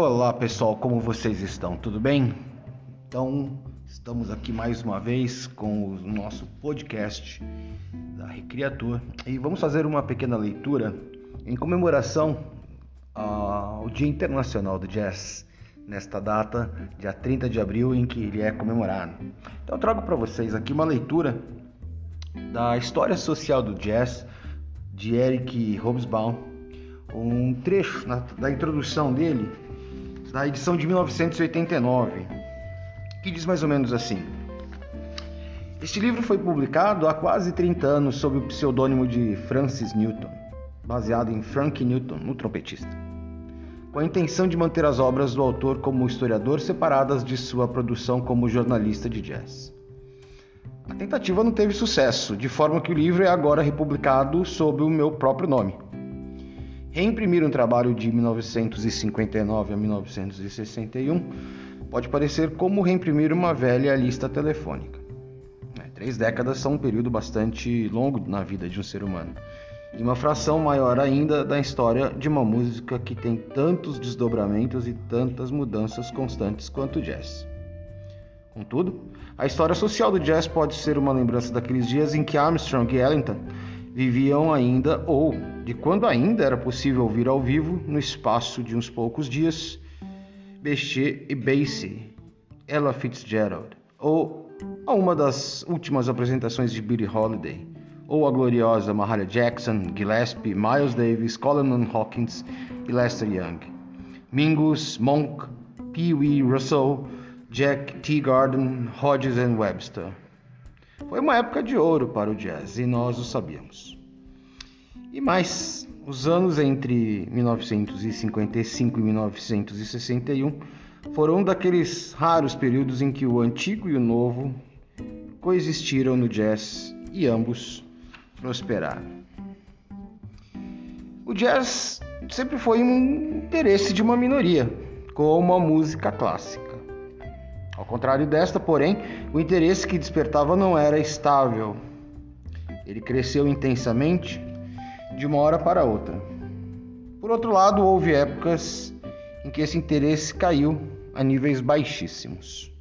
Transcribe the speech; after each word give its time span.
Olá 0.00 0.32
pessoal, 0.32 0.76
como 0.76 1.00
vocês 1.00 1.40
estão? 1.40 1.76
Tudo 1.76 1.98
bem? 1.98 2.32
Então, 3.08 3.58
estamos 3.84 4.30
aqui 4.30 4.52
mais 4.52 4.80
uma 4.80 5.00
vez 5.00 5.48
com 5.48 5.86
o 5.86 6.00
nosso 6.00 6.46
podcast 6.62 7.42
da 8.16 8.28
Recriator 8.28 9.00
e 9.26 9.36
vamos 9.38 9.60
fazer 9.60 9.84
uma 9.84 10.00
pequena 10.00 10.36
leitura 10.36 10.94
em 11.44 11.56
comemoração 11.56 12.38
ao 13.12 13.90
Dia 13.90 14.06
Internacional 14.06 14.78
do 14.78 14.86
Jazz, 14.86 15.44
nesta 15.84 16.20
data, 16.20 16.70
dia 16.96 17.12
30 17.12 17.50
de 17.50 17.60
abril, 17.60 17.92
em 17.92 18.06
que 18.06 18.22
ele 18.22 18.40
é 18.40 18.52
comemorado. 18.52 19.14
Então, 19.64 19.74
eu 19.74 19.80
trago 19.80 20.02
para 20.02 20.14
vocês 20.14 20.54
aqui 20.54 20.72
uma 20.72 20.84
leitura 20.84 21.42
da 22.52 22.76
história 22.76 23.16
social 23.16 23.64
do 23.64 23.74
jazz 23.74 24.24
de 24.94 25.16
Eric 25.16 25.76
Hobsbawm, 25.76 26.36
um 27.12 27.52
trecho 27.52 28.06
na, 28.06 28.20
da 28.38 28.48
introdução 28.48 29.12
dele 29.12 29.66
da 30.38 30.46
edição 30.46 30.76
de 30.76 30.86
1989, 30.86 32.24
que 33.24 33.30
diz 33.32 33.44
mais 33.44 33.64
ou 33.64 33.68
menos 33.68 33.92
assim: 33.92 34.22
Este 35.82 35.98
livro 35.98 36.22
foi 36.22 36.38
publicado 36.38 37.08
há 37.08 37.14
quase 37.14 37.50
30 37.50 37.84
anos 37.84 38.18
sob 38.18 38.38
o 38.38 38.42
pseudônimo 38.42 39.04
de 39.04 39.34
Francis 39.48 39.92
Newton, 39.96 40.30
baseado 40.84 41.32
em 41.32 41.42
Frank 41.42 41.84
Newton, 41.84 42.20
o 42.28 42.36
trompetista, 42.36 42.88
com 43.90 43.98
a 43.98 44.04
intenção 44.04 44.46
de 44.46 44.56
manter 44.56 44.84
as 44.84 45.00
obras 45.00 45.34
do 45.34 45.42
autor 45.42 45.80
como 45.80 46.06
historiador 46.06 46.60
separadas 46.60 47.24
de 47.24 47.36
sua 47.36 47.66
produção 47.66 48.20
como 48.20 48.48
jornalista 48.48 49.10
de 49.10 49.20
jazz. 49.20 49.74
A 50.88 50.94
tentativa 50.94 51.42
não 51.42 51.50
teve 51.50 51.74
sucesso, 51.74 52.36
de 52.36 52.48
forma 52.48 52.80
que 52.80 52.92
o 52.92 52.94
livro 52.94 53.24
é 53.24 53.28
agora 53.28 53.60
republicado 53.60 54.44
sob 54.44 54.84
o 54.84 54.88
meu 54.88 55.10
próprio 55.10 55.48
nome. 55.48 55.74
Reimprimir 56.90 57.44
um 57.44 57.50
trabalho 57.50 57.94
de 57.94 58.10
1959 58.10 59.74
a 59.74 59.76
1961 59.76 61.30
pode 61.90 62.08
parecer 62.08 62.56
como 62.56 62.82
reimprimir 62.82 63.32
uma 63.32 63.52
velha 63.52 63.94
lista 63.94 64.28
telefônica. 64.28 64.98
É, 65.80 65.88
três 65.90 66.16
décadas 66.16 66.58
são 66.58 66.74
um 66.74 66.78
período 66.78 67.10
bastante 67.10 67.88
longo 67.88 68.18
na 68.28 68.42
vida 68.42 68.68
de 68.68 68.80
um 68.80 68.82
ser 68.82 69.02
humano 69.02 69.34
e 69.96 70.02
uma 70.02 70.14
fração 70.14 70.58
maior 70.58 71.00
ainda 71.00 71.44
da 71.44 71.58
história 71.58 72.10
de 72.10 72.28
uma 72.28 72.44
música 72.44 72.98
que 72.98 73.14
tem 73.14 73.36
tantos 73.36 73.98
desdobramentos 73.98 74.86
e 74.86 74.92
tantas 74.92 75.50
mudanças 75.50 76.10
constantes 76.10 76.68
quanto 76.68 76.98
o 76.98 77.02
jazz. 77.02 77.46
Contudo, 78.52 79.00
a 79.36 79.46
história 79.46 79.74
social 79.74 80.10
do 80.10 80.18
jazz 80.18 80.46
pode 80.46 80.74
ser 80.74 80.98
uma 80.98 81.12
lembrança 81.12 81.52
daqueles 81.52 81.86
dias 81.86 82.14
em 82.14 82.24
que 82.24 82.36
Armstrong 82.36 82.92
e 82.94 82.98
Ellington 82.98 83.36
viviam 83.98 84.54
ainda 84.54 85.02
ou 85.08 85.34
de 85.64 85.74
quando 85.74 86.06
ainda 86.06 86.44
era 86.44 86.56
possível 86.56 87.02
ouvir 87.02 87.26
ao 87.26 87.42
vivo 87.42 87.82
no 87.84 87.98
espaço 87.98 88.62
de 88.62 88.76
uns 88.76 88.88
poucos 88.88 89.28
dias 89.28 89.76
Bechet 90.62 91.26
e 91.28 91.34
Basie, 91.34 92.14
Ella 92.68 92.92
Fitzgerald, 92.92 93.76
ou 93.98 94.52
a 94.86 94.94
uma 94.94 95.16
das 95.16 95.64
últimas 95.64 96.08
apresentações 96.08 96.72
de 96.72 96.80
Billie 96.80 97.08
Holiday, 97.08 97.66
ou 98.06 98.24
a 98.28 98.30
gloriosa 98.30 98.94
Mahalia 98.94 99.26
Jackson, 99.26 99.82
Gillespie, 99.96 100.54
Miles 100.54 100.94
Davis, 100.94 101.36
Coleman 101.36 101.88
Hawkins 101.92 102.44
e 102.88 102.92
Lester 102.92 103.28
Young, 103.28 103.58
Mingus, 104.30 104.96
Monk, 104.98 105.42
Pee 105.92 106.14
Wee 106.14 106.40
Russell, 106.40 107.04
Jack 107.50 107.94
T. 108.02 108.20
Garden, 108.20 108.88
Hodges 109.02 109.36
and 109.38 109.56
Webster. 109.56 110.12
Foi 111.06 111.20
uma 111.20 111.36
época 111.36 111.62
de 111.62 111.76
ouro 111.76 112.08
para 112.08 112.30
o 112.30 112.34
jazz 112.34 112.78
e 112.78 112.86
nós 112.86 113.18
o 113.18 113.24
sabíamos. 113.24 113.98
E 115.12 115.20
mais, 115.20 115.88
os 116.06 116.26
anos 116.26 116.58
entre 116.58 117.28
1955 117.30 118.98
e 118.98 119.02
1961 119.02 120.60
foram 121.12 121.36
um 121.36 121.44
daqueles 121.44 122.12
raros 122.12 122.54
períodos 122.54 123.00
em 123.00 123.12
que 123.12 123.26
o 123.26 123.40
antigo 123.40 123.88
e 123.88 123.96
o 123.96 124.00
novo 124.00 124.54
coexistiram 125.40 126.16
no 126.16 126.28
jazz 126.28 126.94
e 127.12 127.26
ambos 127.26 127.84
prosperaram. 128.40 129.02
O 131.24 131.34
jazz 131.34 132.00
sempre 132.30 132.58
foi 132.58 132.82
um 132.82 133.42
interesse 133.44 133.92
de 133.92 134.02
uma 134.02 134.16
minoria, 134.16 134.70
como 135.14 135.54
a 135.54 135.60
música 135.60 136.10
clássica. 136.10 136.78
Ao 137.76 137.84
contrário 137.84 138.26
desta, 138.26 138.58
porém, 138.58 138.98
o 139.32 139.38
interesse 139.38 139.86
que 139.86 139.98
despertava 139.98 140.56
não 140.56 140.76
era 140.76 140.98
estável. 140.98 141.76
Ele 142.86 143.00
cresceu 143.00 143.46
intensamente 143.46 144.40
de 145.16 145.26
uma 145.26 145.38
hora 145.38 145.58
para 145.58 145.84
outra. 145.84 146.20
Por 147.20 147.30
outro 147.30 147.52
lado, 147.52 147.84
houve 147.84 148.14
épocas 148.14 148.94
em 149.44 149.50
que 149.50 149.60
esse 149.60 149.76
interesse 149.76 150.34
caiu 150.34 150.80
a 151.14 151.22
níveis 151.22 151.60
baixíssimos. 151.60 152.72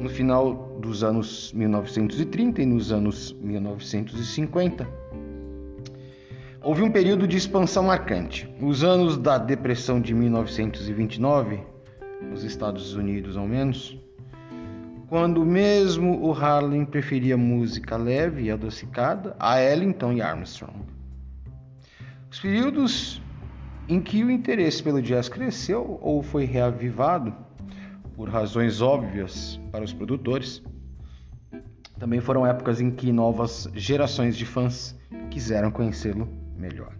No 0.00 0.08
final 0.08 0.78
dos 0.80 1.04
anos 1.04 1.52
1930 1.52 2.62
e 2.62 2.66
nos 2.66 2.90
anos 2.90 3.32
1950, 3.40 4.88
houve 6.62 6.82
um 6.82 6.90
período 6.90 7.28
de 7.28 7.36
expansão 7.36 7.84
marcante. 7.84 8.48
Os 8.60 8.82
anos 8.82 9.16
da 9.16 9.38
Depressão 9.38 10.00
de 10.00 10.12
1929 10.14 11.60
nos 12.22 12.42
Estados 12.42 12.94
Unidos 12.94 13.36
ao 13.36 13.46
menos, 13.46 13.96
quando 15.08 15.44
mesmo 15.44 16.24
o 16.24 16.32
Harlem 16.32 16.84
preferia 16.84 17.36
música 17.36 17.96
leve 17.96 18.44
e 18.44 18.50
adocicada 18.50 19.36
a 19.38 19.60
Ellington 19.60 20.12
e 20.12 20.22
Armstrong. 20.22 20.74
Os 22.30 22.40
períodos 22.40 23.22
em 23.88 24.00
que 24.00 24.24
o 24.24 24.30
interesse 24.30 24.82
pelo 24.82 25.02
jazz 25.02 25.28
cresceu 25.28 25.98
ou 26.00 26.22
foi 26.22 26.44
reavivado, 26.44 27.34
por 28.16 28.28
razões 28.28 28.80
óbvias 28.80 29.60
para 29.70 29.84
os 29.84 29.92
produtores, 29.92 30.62
também 31.98 32.20
foram 32.20 32.46
épocas 32.46 32.80
em 32.80 32.90
que 32.90 33.12
novas 33.12 33.68
gerações 33.74 34.36
de 34.36 34.46
fãs 34.46 34.98
quiseram 35.30 35.70
conhecê-lo 35.70 36.28
melhor 36.56 36.94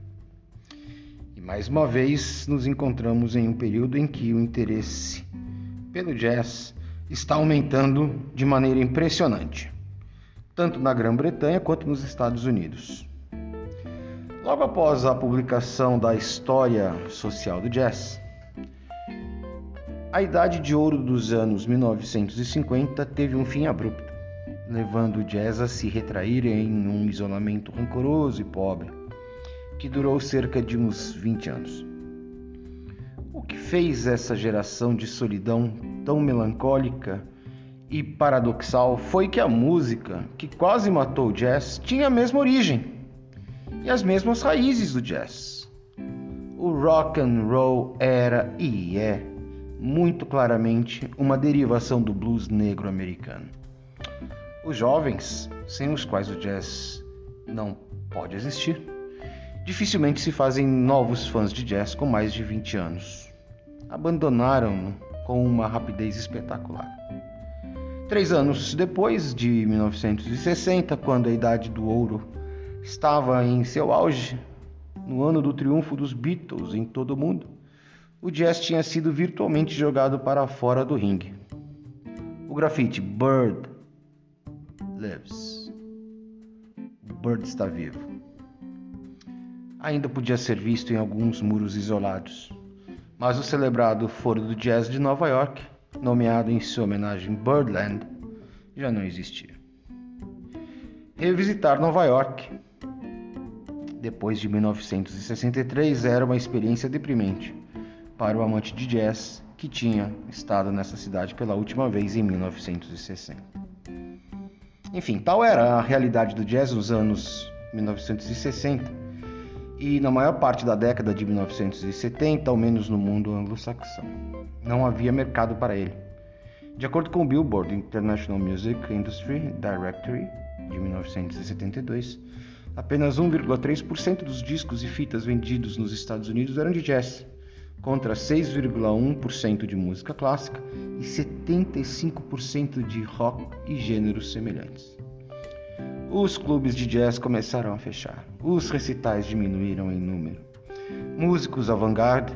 mais 1.44 1.68
uma 1.68 1.86
vez 1.86 2.46
nos 2.46 2.66
encontramos 2.66 3.36
em 3.36 3.46
um 3.46 3.52
período 3.52 3.98
em 3.98 4.06
que 4.06 4.32
o 4.32 4.40
interesse 4.40 5.22
pelo 5.92 6.14
jazz 6.14 6.74
está 7.08 7.36
aumentando 7.36 8.30
de 8.34 8.44
maneira 8.44 8.80
impressionante, 8.80 9.72
tanto 10.54 10.78
na 10.78 10.92
Grã-Bretanha 10.94 11.60
quanto 11.60 11.86
nos 11.86 12.02
Estados 12.02 12.46
Unidos. 12.46 13.06
Logo 14.42 14.62
após 14.62 15.04
a 15.04 15.14
publicação 15.14 15.98
da 15.98 16.14
História 16.14 16.94
Social 17.08 17.60
do 17.60 17.68
Jazz, 17.68 18.20
a 20.12 20.22
idade 20.22 20.60
de 20.60 20.74
ouro 20.74 20.98
dos 20.98 21.32
anos 21.32 21.66
1950 21.66 23.04
teve 23.06 23.34
um 23.34 23.44
fim 23.44 23.66
abrupto, 23.66 24.12
levando 24.68 25.16
o 25.16 25.24
jazz 25.24 25.60
a 25.60 25.66
se 25.66 25.88
retrair 25.88 26.46
em 26.46 26.86
um 26.86 27.06
isolamento 27.06 27.72
rancoroso 27.72 28.40
e 28.40 28.44
pobre 28.44 29.04
que 29.78 29.88
durou 29.88 30.18
cerca 30.20 30.62
de 30.62 30.78
uns 30.78 31.12
20 31.12 31.50
anos. 31.50 31.93
Que 33.48 33.56
fez 33.56 34.06
essa 34.06 34.34
geração 34.34 34.94
de 34.94 35.06
solidão 35.06 35.72
tão 36.04 36.20
melancólica 36.20 37.26
e 37.90 38.02
paradoxal 38.02 38.96
foi 38.96 39.28
que 39.28 39.40
a 39.40 39.48
música, 39.48 40.24
que 40.36 40.48
quase 40.48 40.90
matou 40.90 41.28
o 41.28 41.32
jazz, 41.32 41.80
tinha 41.84 42.06
a 42.06 42.10
mesma 42.10 42.40
origem 42.40 42.94
e 43.82 43.90
as 43.90 44.02
mesmas 44.02 44.42
raízes 44.42 44.92
do 44.92 45.02
jazz. 45.02 45.70
O 46.56 46.70
rock 46.70 47.20
and 47.20 47.46
roll 47.46 47.96
era 47.98 48.54
e 48.58 48.96
é 48.96 49.22
muito 49.78 50.24
claramente 50.24 51.08
uma 51.18 51.36
derivação 51.36 52.00
do 52.00 52.14
blues 52.14 52.48
negro 52.48 52.88
americano. 52.88 53.46
Os 54.64 54.76
jovens, 54.76 55.50
sem 55.66 55.92
os 55.92 56.04
quais 56.04 56.30
o 56.30 56.36
jazz 56.36 57.04
não 57.46 57.76
pode 58.08 58.34
existir, 58.34 58.94
Dificilmente 59.64 60.20
se 60.20 60.30
fazem 60.30 60.66
novos 60.66 61.26
fãs 61.26 61.50
de 61.50 61.64
jazz 61.64 61.94
com 61.94 62.04
mais 62.04 62.34
de 62.34 62.44
20 62.44 62.76
anos. 62.76 63.32
Abandonaram-no 63.88 64.94
com 65.26 65.44
uma 65.44 65.66
rapidez 65.66 66.16
espetacular. 66.16 66.88
Três 68.08 68.32
anos 68.32 68.74
depois, 68.74 69.34
de 69.34 69.48
1960, 69.48 70.96
quando 70.96 71.28
a 71.28 71.32
Idade 71.32 71.70
do 71.70 71.86
Ouro 71.86 72.26
estava 72.82 73.44
em 73.44 73.64
seu 73.64 73.92
auge, 73.92 74.38
no 75.06 75.22
ano 75.22 75.40
do 75.40 75.52
triunfo 75.52 75.96
dos 75.96 76.12
Beatles 76.12 76.74
em 76.74 76.84
todo 76.84 77.12
o 77.12 77.16
mundo, 77.16 77.46
o 78.20 78.30
jazz 78.30 78.60
tinha 78.60 78.82
sido 78.82 79.12
virtualmente 79.12 79.74
jogado 79.74 80.18
para 80.18 80.46
fora 80.46 80.84
do 80.84 80.94
ringue. 80.94 81.34
O 82.48 82.54
grafite 82.54 83.00
Bird 83.00 83.68
lives. 84.98 85.72
Bird 87.22 87.46
está 87.46 87.66
vivo 87.66 88.14
ainda 89.84 90.08
podia 90.08 90.38
ser 90.38 90.58
visto 90.58 90.94
em 90.94 90.96
alguns 90.96 91.42
muros 91.42 91.76
isolados. 91.76 92.50
Mas 93.18 93.38
o 93.38 93.42
celebrado 93.42 94.08
Foro 94.08 94.40
do 94.40 94.54
Jazz 94.54 94.88
de 94.88 94.98
Nova 94.98 95.28
York, 95.28 95.62
nomeado 96.00 96.50
em 96.50 96.60
sua 96.60 96.84
homenagem 96.84 97.34
Birdland, 97.34 98.06
já 98.76 98.90
não 98.90 99.04
existia. 99.04 99.54
Revisitar 101.16 101.80
Nova 101.80 102.04
York 102.04 102.50
depois 104.00 104.38
de 104.38 104.48
1963 104.48 106.04
era 106.04 106.24
uma 106.24 106.36
experiência 106.36 106.90
deprimente, 106.90 107.54
para 108.18 108.36
o 108.36 108.42
amante 108.42 108.74
de 108.74 108.86
jazz 108.86 109.42
que 109.56 109.66
tinha 109.66 110.14
estado 110.28 110.70
nessa 110.70 110.96
cidade 110.96 111.34
pela 111.34 111.54
última 111.54 111.88
vez 111.88 112.14
em 112.14 112.22
1960. 112.22 113.42
Enfim, 114.92 115.18
tal 115.18 115.42
era 115.42 115.76
a 115.76 115.80
realidade 115.80 116.34
do 116.34 116.44
jazz 116.44 116.72
nos 116.72 116.92
anos 116.92 117.50
1960 117.72 119.03
e 119.78 120.00
na 120.00 120.10
maior 120.10 120.34
parte 120.34 120.64
da 120.64 120.74
década 120.74 121.12
de 121.12 121.24
1970, 121.24 122.50
ao 122.50 122.56
menos 122.56 122.88
no 122.88 122.98
mundo 122.98 123.32
anglo-saxão. 123.32 124.04
Não 124.62 124.86
havia 124.86 125.12
mercado 125.12 125.54
para 125.56 125.76
ele. 125.76 125.92
De 126.76 126.86
acordo 126.86 127.10
com 127.10 127.22
o 127.22 127.24
Billboard 127.24 127.74
International 127.74 128.38
Music 128.38 128.92
Industry 128.92 129.54
Directory 129.60 130.26
de 130.70 130.78
1972, 130.78 132.18
apenas 132.76 133.18
1,3% 133.18 134.24
dos 134.24 134.42
discos 134.42 134.82
e 134.82 134.88
fitas 134.88 135.24
vendidos 135.24 135.76
nos 135.76 135.92
Estados 135.92 136.28
Unidos 136.28 136.58
eram 136.58 136.72
de 136.72 136.82
jazz 136.82 137.26
contra 137.80 138.14
6,1% 138.14 139.66
de 139.66 139.76
música 139.76 140.14
clássica 140.14 140.60
e 140.98 141.02
75% 141.02 142.82
de 142.86 143.02
rock 143.02 143.46
e 143.66 143.76
gêneros 143.76 144.32
semelhantes. 144.32 144.96
Os 146.10 146.38
clubes 146.38 146.74
de 146.74 146.86
jazz 146.86 147.18
começaram 147.18 147.72
a 147.72 147.78
fechar, 147.78 148.24
os 148.42 148.70
recitais 148.70 149.26
diminuíram 149.26 149.90
em 149.90 149.98
número. 149.98 150.40
Músicos 151.18 151.68
avant-garde 151.68 152.32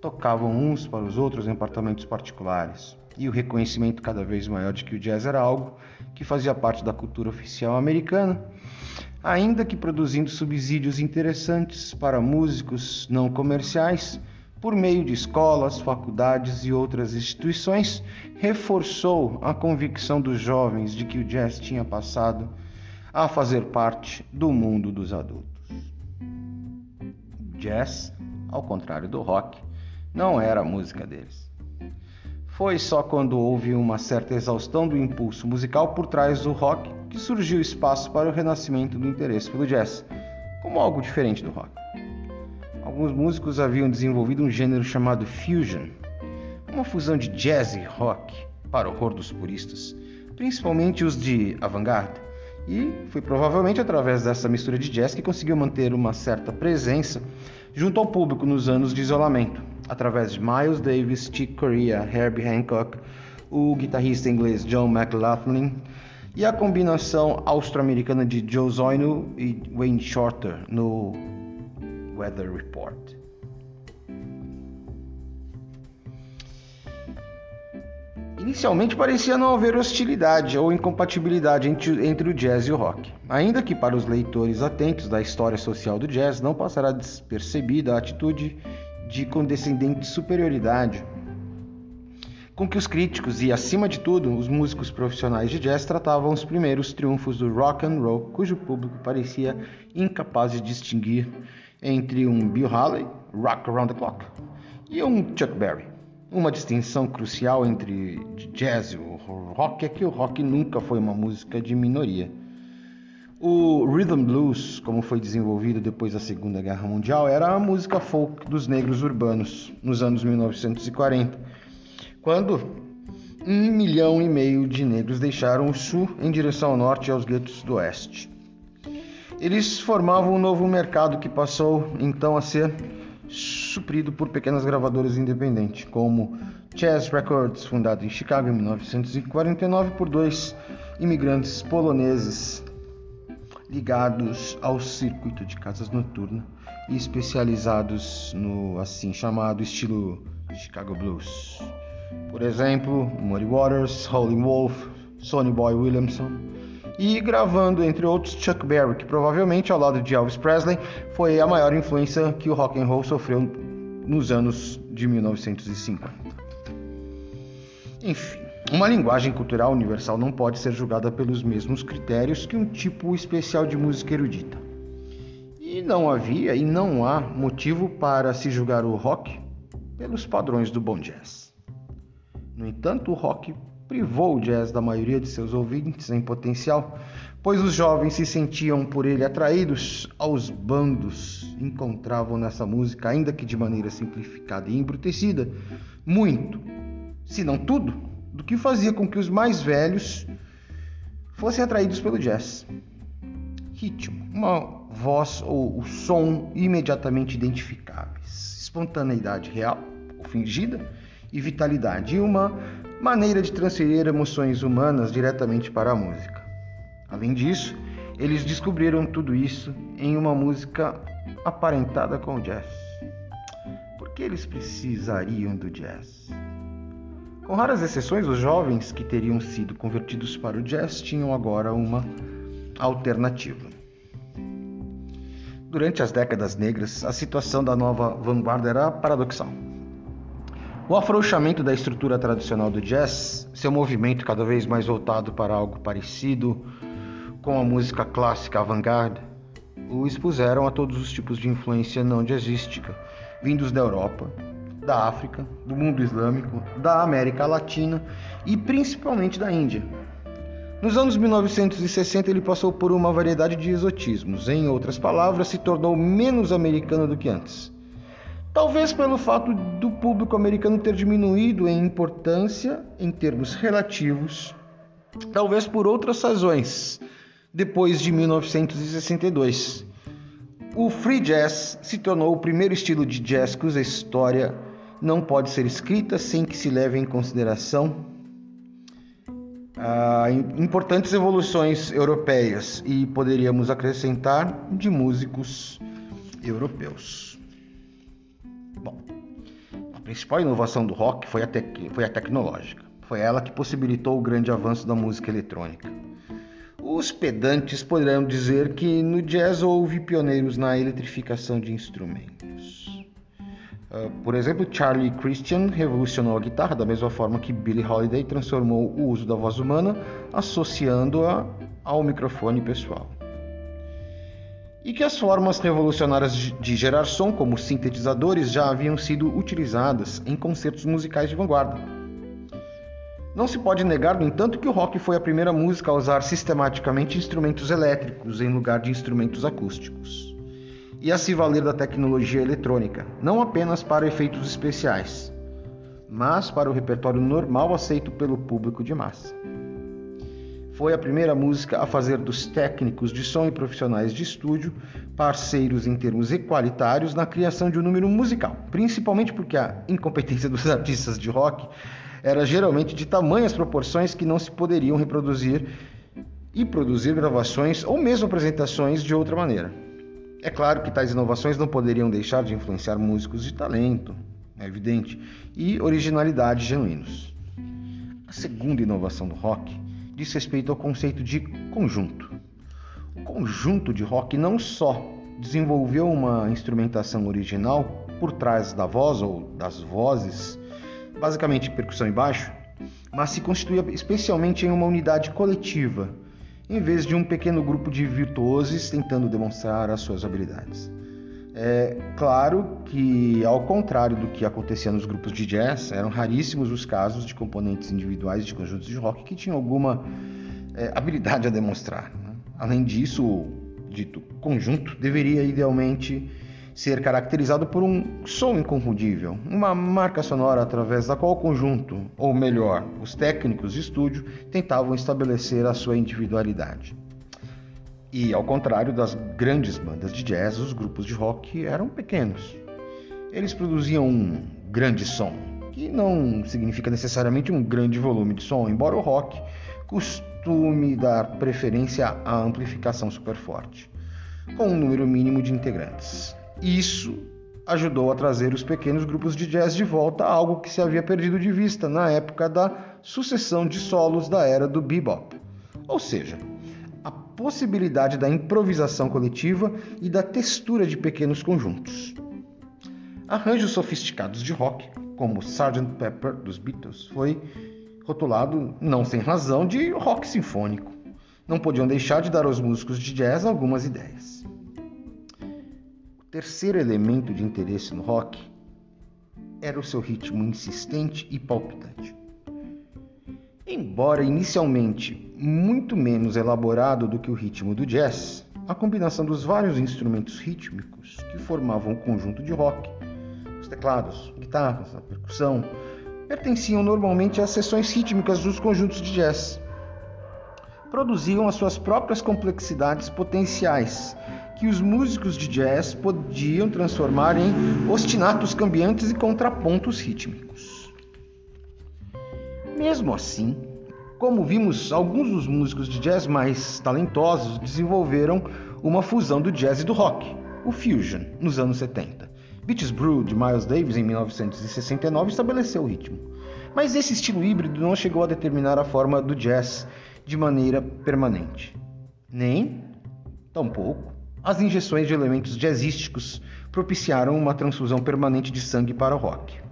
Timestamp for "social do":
85.56-86.08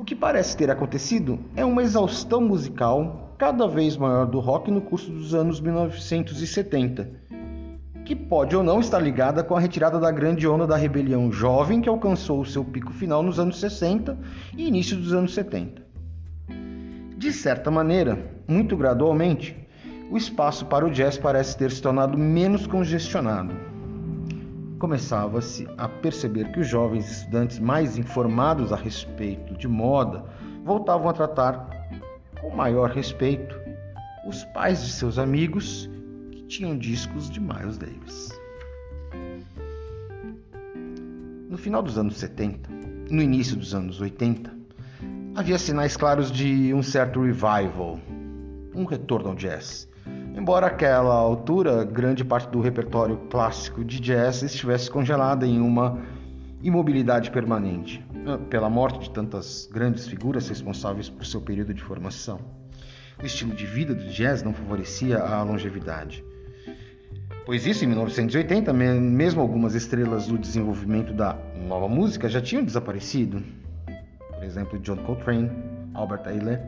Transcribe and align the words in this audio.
O 0.00 0.02
que 0.02 0.16
parece 0.16 0.56
ter 0.56 0.70
acontecido 0.70 1.38
é 1.54 1.62
uma 1.62 1.82
exaustão 1.82 2.40
musical 2.40 3.34
cada 3.36 3.68
vez 3.68 3.98
maior 3.98 4.24
do 4.24 4.40
rock 4.40 4.70
no 4.70 4.80
curso 4.80 5.12
dos 5.12 5.34
anos 5.34 5.60
1970, 5.60 7.10
que 8.02 8.16
pode 8.16 8.56
ou 8.56 8.62
não 8.62 8.80
estar 8.80 8.98
ligada 8.98 9.44
com 9.44 9.54
a 9.54 9.60
retirada 9.60 10.00
da 10.00 10.10
grande 10.10 10.48
onda 10.48 10.66
da 10.66 10.74
rebelião 10.74 11.30
jovem 11.30 11.82
que 11.82 11.88
alcançou 11.88 12.40
o 12.40 12.46
seu 12.46 12.64
pico 12.64 12.94
final 12.94 13.22
nos 13.22 13.38
anos 13.38 13.60
60 13.60 14.16
e 14.56 14.68
início 14.68 14.96
dos 14.96 15.12
anos 15.12 15.34
70. 15.34 15.82
De 17.18 17.30
certa 17.30 17.70
maneira, 17.70 18.40
muito 18.48 18.78
gradualmente, 18.78 19.54
o 20.10 20.16
espaço 20.16 20.64
para 20.64 20.86
o 20.86 20.90
jazz 20.90 21.18
parece 21.18 21.58
ter 21.58 21.70
se 21.70 21.82
tornado 21.82 22.16
menos 22.16 22.66
congestionado. 22.66 23.69
Começava-se 24.80 25.68
a 25.76 25.86
perceber 25.86 26.50
que 26.52 26.60
os 26.60 26.66
jovens 26.66 27.10
estudantes 27.10 27.58
mais 27.58 27.98
informados 27.98 28.72
a 28.72 28.76
respeito 28.76 29.54
de 29.54 29.68
moda 29.68 30.24
voltavam 30.64 31.10
a 31.10 31.12
tratar 31.12 31.68
com 32.40 32.48
maior 32.48 32.88
respeito 32.88 33.54
os 34.26 34.42
pais 34.54 34.82
de 34.82 34.90
seus 34.90 35.18
amigos 35.18 35.90
que 36.32 36.44
tinham 36.44 36.78
discos 36.78 37.28
de 37.28 37.38
Miles 37.38 37.76
Davis. 37.76 38.30
No 41.50 41.58
final 41.58 41.82
dos 41.82 41.98
anos 41.98 42.16
70, 42.16 42.70
no 43.10 43.20
início 43.20 43.56
dos 43.56 43.74
anos 43.74 44.00
80, 44.00 44.50
havia 45.34 45.58
sinais 45.58 45.94
claros 45.94 46.32
de 46.32 46.72
um 46.72 46.82
certo 46.82 47.22
revival, 47.22 48.00
um 48.74 48.86
retorno 48.86 49.28
ao 49.28 49.34
jazz. 49.34 49.89
Embora 50.34 50.66
aquela 50.66 51.14
altura 51.14 51.84
grande 51.84 52.24
parte 52.24 52.48
do 52.50 52.60
repertório 52.60 53.16
clássico 53.30 53.84
de 53.84 54.00
jazz 54.00 54.42
estivesse 54.42 54.90
congelada 54.90 55.46
em 55.46 55.60
uma 55.60 55.98
imobilidade 56.62 57.30
permanente, 57.30 58.04
ah, 58.26 58.38
pela 58.48 58.70
morte 58.70 59.00
de 59.00 59.10
tantas 59.10 59.68
grandes 59.72 60.06
figuras 60.06 60.48
responsáveis 60.48 61.08
por 61.08 61.26
seu 61.26 61.40
período 61.40 61.74
de 61.74 61.82
formação. 61.82 62.38
O 63.20 63.26
estilo 63.26 63.54
de 63.54 63.66
vida 63.66 63.94
do 63.94 64.08
jazz 64.08 64.42
não 64.42 64.54
favorecia 64.54 65.18
a 65.18 65.42
longevidade. 65.42 66.24
Pois 67.44 67.66
isso, 67.66 67.84
em 67.84 67.88
1980, 67.88 68.72
mesmo 68.72 69.40
algumas 69.40 69.74
estrelas 69.74 70.26
do 70.26 70.38
desenvolvimento 70.38 71.12
da 71.12 71.36
nova 71.66 71.88
música 71.88 72.28
já 72.28 72.40
tinham 72.40 72.64
desaparecido. 72.64 73.42
Por 74.32 74.44
exemplo, 74.44 74.78
John 74.78 74.98
Coltrane, 74.98 75.50
Albert 75.94 76.26
Ayler, 76.26 76.62